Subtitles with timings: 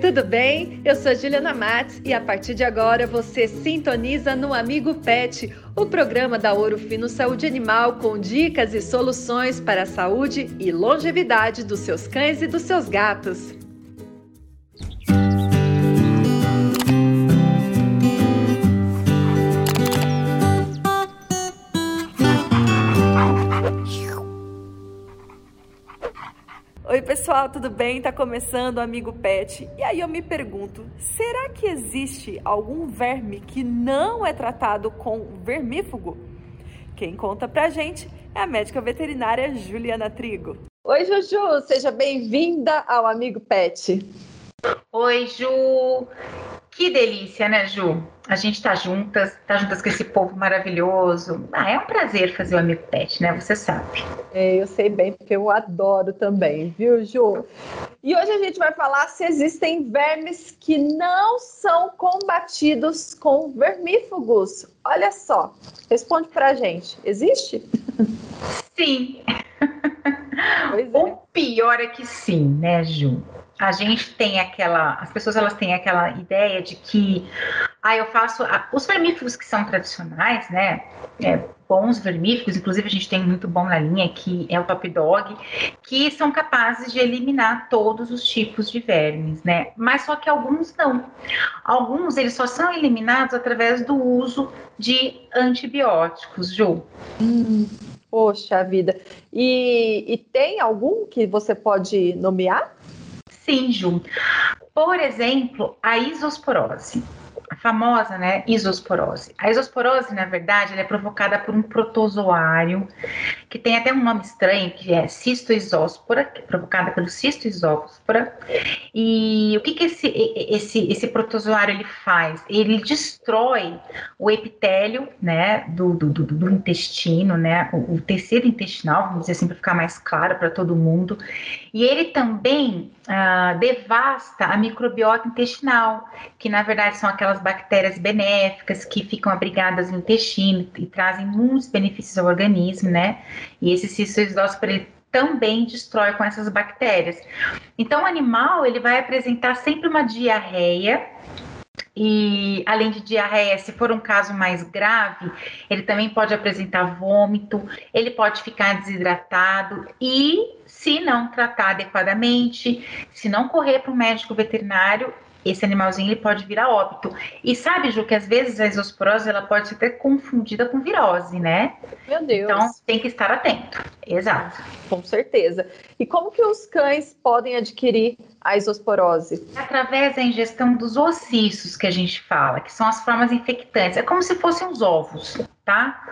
[0.00, 0.80] Tudo bem?
[0.84, 5.86] Eu sou Juliana Matos e a partir de agora você sintoniza no Amigo Pet, o
[5.86, 11.64] programa da Ouro Fino Saúde Animal com dicas e soluções para a saúde e longevidade
[11.64, 13.63] dos seus cães e dos seus gatos.
[26.86, 28.02] Oi, pessoal, tudo bem?
[28.02, 29.66] Tá começando o Amigo Pet.
[29.78, 35.38] E aí eu me pergunto, será que existe algum verme que não é tratado com
[35.42, 36.18] vermífugo?
[36.94, 40.58] Quem conta pra gente é a médica veterinária Juliana Trigo.
[40.84, 44.06] Oi, Juju, seja bem-vinda ao Amigo Pet.
[44.92, 46.06] Oi, Ju.
[46.70, 48.06] Que delícia, né, Ju?
[48.26, 51.46] A gente tá juntas, tá juntas com esse povo maravilhoso.
[51.52, 53.38] Ah, é um prazer fazer o Amigo Pet, né?
[53.38, 54.02] Você sabe.
[54.32, 57.44] É, eu sei bem, porque eu adoro também, viu, Ju?
[58.02, 64.66] E hoje a gente vai falar se existem vermes que não são combatidos com vermífugos.
[64.84, 65.54] Olha só,
[65.90, 66.98] responde pra gente.
[67.04, 67.62] Existe?
[68.74, 69.22] Sim.
[70.70, 70.98] Pois é.
[70.98, 73.22] O pior é que sim, né, Ju?
[73.58, 77.26] a gente tem aquela, as pessoas elas têm aquela ideia de que,
[77.84, 80.82] ah, eu faço ah, os vermífugos que são tradicionais, né?
[81.22, 84.88] É, bons vermífugos, inclusive a gente tem muito bom na linha que é o Top
[84.88, 85.36] Dog,
[85.86, 89.72] que são capazes de eliminar todos os tipos de vermes, né?
[89.76, 91.04] Mas só que alguns não.
[91.62, 96.82] Alguns eles só são eliminados através do uso de antibióticos, Ju.
[97.20, 97.68] Hum,
[98.10, 98.98] poxa vida.
[99.30, 102.74] E, e tem algum que você pode nomear?
[103.28, 104.02] Sim, Ju.
[104.74, 107.04] Por exemplo, a isosporose
[107.54, 109.32] a famosa, né, isosporose.
[109.38, 112.86] A isosporose, na verdade, é provocada por um protozoário
[113.48, 118.36] que tem até um nome estranho, que é cistoisóspora, que é provocada pelo cistoisóspora.
[118.92, 120.08] E o que que esse,
[120.50, 122.44] esse, esse protozoário ele faz?
[122.48, 123.78] Ele destrói
[124.18, 129.32] o epitélio, né, do, do, do, do intestino, né, o, o, tecido intestinal, vamos dizer
[129.32, 131.18] assim, para ficar mais claro para todo mundo.
[131.72, 138.84] E ele também ah, devasta a microbiota intestinal, que na verdade são aquelas bactérias benéficas
[138.84, 143.22] que ficam abrigadas no intestino e trazem muitos benefícios ao organismo, né?
[143.60, 147.20] E esse cistoidóspora ele também destrói com essas bactérias.
[147.78, 151.06] Então, o animal ele vai apresentar sempre uma diarreia
[151.96, 155.30] e além de diarreia, se for um caso mais grave,
[155.70, 163.28] ele também pode apresentar vômito, ele pode ficar desidratado e, se não tratar adequadamente, se
[163.28, 167.14] não correr para o médico veterinário, esse animalzinho ele pode virar óbito.
[167.44, 171.38] E sabe, Ju, que às vezes a isosporose ela pode ser até confundida com virose,
[171.38, 171.74] né?
[172.08, 172.50] Meu Deus.
[172.50, 173.83] Então tem que estar atento.
[174.06, 174.62] Exato.
[174.88, 175.66] Com certeza.
[175.98, 179.46] E como que os cães podem adquirir a isosporose?
[179.56, 183.96] Através da ingestão dos ossiços que a gente fala, que são as formas infectantes.
[183.96, 186.04] É como se fossem os ovos tá?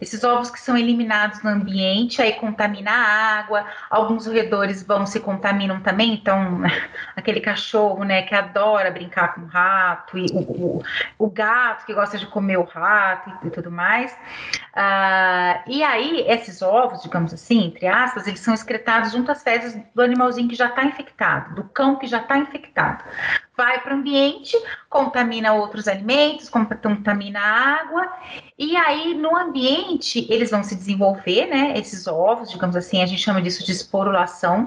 [0.00, 5.20] Esses ovos que são eliminados no ambiente, aí contamina a água, alguns roedores vão se
[5.20, 6.62] contaminam também, então
[7.14, 10.82] aquele cachorro, né, que adora brincar com o rato, e o, o,
[11.18, 14.12] o gato que gosta de comer o rato e, e tudo mais.
[14.12, 19.78] Uh, e aí, esses ovos, digamos assim, entre aspas, eles são excretados junto às fezes
[19.94, 23.04] do animalzinho que já está infectado, do cão que já está infectado
[23.56, 24.56] vai para o ambiente,
[24.90, 28.12] contamina outros alimentos, contamina a água,
[28.58, 31.74] e aí no ambiente eles vão se desenvolver, né?
[31.76, 34.66] Esses ovos, digamos assim, a gente chama disso de esporulação,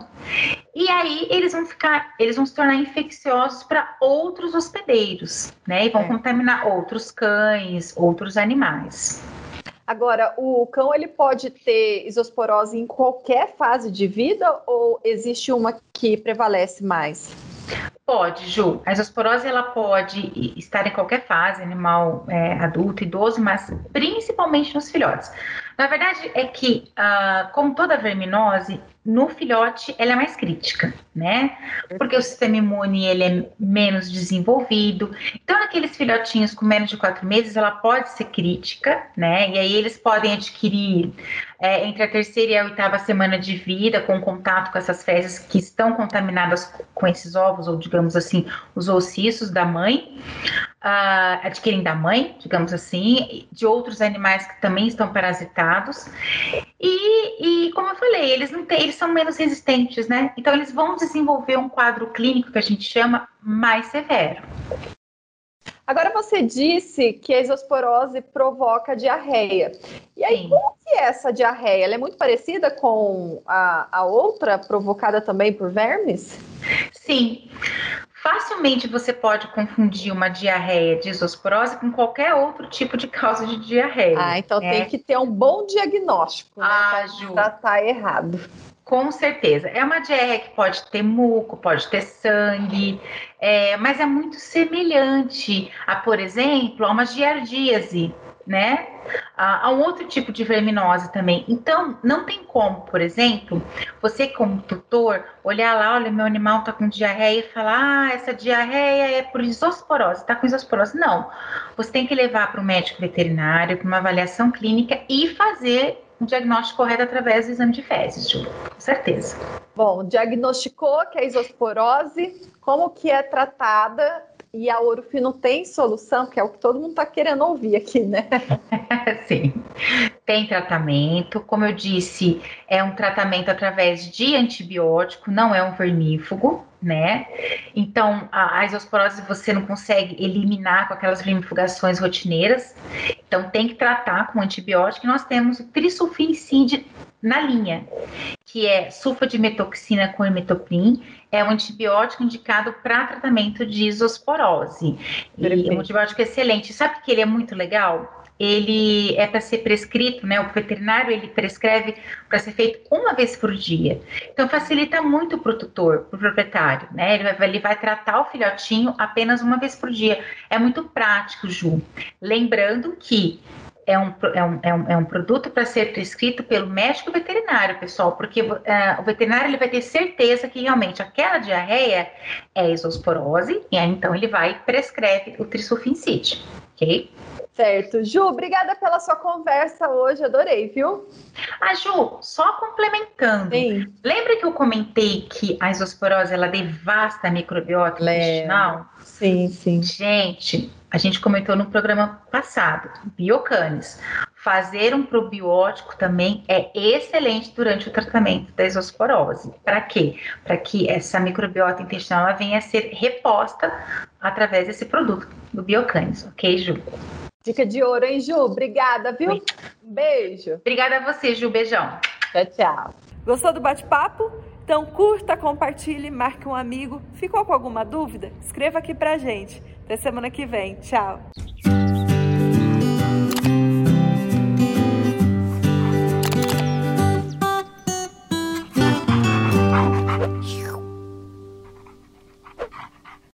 [0.74, 5.86] e aí eles vão ficar, eles vão se tornar infecciosos para outros hospedeiros, né?
[5.86, 6.08] E vão é.
[6.08, 9.22] contaminar outros cães, outros animais.
[9.86, 15.80] Agora, o cão ele pode ter isosporose em qualquer fase de vida ou existe uma
[15.94, 17.47] que prevalece mais?
[18.06, 18.82] Pode, Ju.
[18.86, 24.90] A isosporose ela pode estar em qualquer fase, animal é, adulto, idoso, mas principalmente nos
[24.90, 25.32] filhotes.
[25.78, 31.58] Na verdade, é que, uh, como toda verminose, no filhote ela é mais crítica, né?
[31.98, 35.16] Porque o sistema imune ele é menos desenvolvido.
[35.34, 39.50] Então, naqueles filhotinhos com menos de quatro meses, ela pode ser crítica, né?
[39.50, 41.14] E aí eles podem adquirir
[41.58, 45.40] é, entre a terceira e a oitava semana de vida, com contato com essas fezes
[45.40, 48.46] que estão contaminadas com esses ovos, ou digamos assim,
[48.76, 50.22] os ossiços da mãe,
[50.84, 55.67] uh, adquirem da mãe, digamos assim, de outros animais que também estão parasitados.
[56.80, 60.34] E, e como eu falei, eles não têm, eles são menos resistentes, né?
[60.38, 64.42] Então eles vão desenvolver um quadro clínico que a gente chama mais severo.
[65.88, 69.72] Agora você disse que a isosporose provoca diarreia.
[70.18, 70.50] E aí, Sim.
[70.50, 71.86] como que é essa diarreia?
[71.86, 76.38] Ela é muito parecida com a, a outra provocada também por vermes?
[76.92, 77.50] Sim.
[78.28, 83.58] Facilmente você pode confundir uma diarreia de isosporose com qualquer outro tipo de causa de
[83.66, 84.18] diarreia.
[84.20, 84.70] Ah, então né?
[84.70, 86.68] tem que ter um bom diagnóstico, né?
[86.70, 87.32] Ah, Ju.
[87.32, 88.38] tratar errado.
[88.84, 89.70] Com certeza.
[89.70, 93.00] É uma diarreia que pode ter muco, pode ter sangue,
[93.40, 98.14] é, mas é muito semelhante a, por exemplo, a uma giardíase,
[98.48, 98.88] né?
[99.36, 101.44] A, a um outro tipo de verminose também.
[101.48, 103.62] Então, não tem como, por exemplo,
[104.02, 108.34] você como tutor, olhar lá, olha, meu animal tá com diarreia e falar, ah, essa
[108.34, 110.98] diarreia é por isosporose, tá com isosporose.
[110.98, 111.30] Não.
[111.76, 116.26] Você tem que levar para o médico veterinário, para uma avaliação clínica e fazer um
[116.26, 118.46] diagnóstico correto através do exame de fezes, Ju.
[118.46, 119.38] Com certeza.
[119.76, 124.24] Bom, diagnosticou que é isosporose, como que é tratada
[124.58, 128.00] e a Orofino tem solução, que é o que todo mundo está querendo ouvir aqui,
[128.00, 128.28] né?
[129.28, 129.54] Sim.
[130.26, 136.66] Tem tratamento, como eu disse, é um tratamento através de antibiótico, não é um vermífugo,
[136.82, 137.28] né?
[137.76, 142.76] Então, a, a isosporose você não consegue eliminar com aquelas vermifugações rotineiras,
[143.28, 145.06] então tem que tratar com antibiótico.
[145.06, 146.88] E nós temos o trisulfincide
[147.22, 147.88] na linha,
[148.48, 154.98] que é sulfadimetoxina com imetoprim, é um antibiótico indicado para tratamento de isosporose.
[155.38, 156.72] E é um antibiótico excelente.
[156.72, 158.24] Sabe que ele é muito legal?
[158.40, 160.40] Ele é para ser prescrito, né?
[160.40, 161.96] O veterinário ele prescreve
[162.30, 164.00] para ser feito uma vez por dia.
[164.32, 167.16] Então facilita muito para o tutor, para o proprietário, né?
[167.16, 170.24] Ele vai, ele vai tratar o filhotinho apenas uma vez por dia.
[170.50, 171.82] É muito prático, Ju.
[172.22, 173.42] Lembrando que
[173.88, 177.80] é um, é um, é um, é um produto para ser prescrito pelo médico veterinário,
[177.80, 178.62] pessoal, porque uh,
[179.00, 182.12] o veterinário ele vai ter certeza que realmente aquela diarreia
[182.54, 186.44] é isosporose, e aí então ele vai prescreve o trisulfincide,
[186.78, 187.10] ok?
[187.56, 188.04] Certo.
[188.04, 191.10] Ju, obrigada pela sua conversa hoje, adorei, viu?
[191.60, 193.50] Ah, Ju, só complementando.
[193.50, 193.92] Sim.
[194.04, 198.86] Lembra que eu comentei que a isosporose ela devasta a microbiota intestinal?
[199.00, 199.82] Sim, sim.
[199.82, 204.00] Gente, a gente comentou no programa passado, biocanes.
[204.36, 209.52] Fazer um probiótico também é excelente durante o tratamento da isosporose.
[209.66, 210.16] Para quê?
[210.44, 213.74] Para que essa microbiota intestinal venha a ser reposta
[214.22, 215.28] através desse produto
[215.58, 216.82] do biocanes, ok, Ju?
[217.44, 218.36] Dica de ouro, hein, Ju?
[218.36, 219.32] Obrigada, viu?
[219.32, 219.42] Oi.
[219.84, 220.54] Um beijo.
[220.54, 221.50] Obrigada a você, Ju.
[221.50, 222.00] Beijão.
[222.32, 222.94] Tchau, tchau.
[223.26, 224.32] Gostou do bate-papo?
[224.64, 227.02] Então curta, compartilhe, marque um amigo.
[227.14, 228.32] Ficou com alguma dúvida?
[228.42, 229.64] Escreva aqui pra gente.
[229.86, 230.76] Até semana que vem.
[230.76, 231.20] Tchau.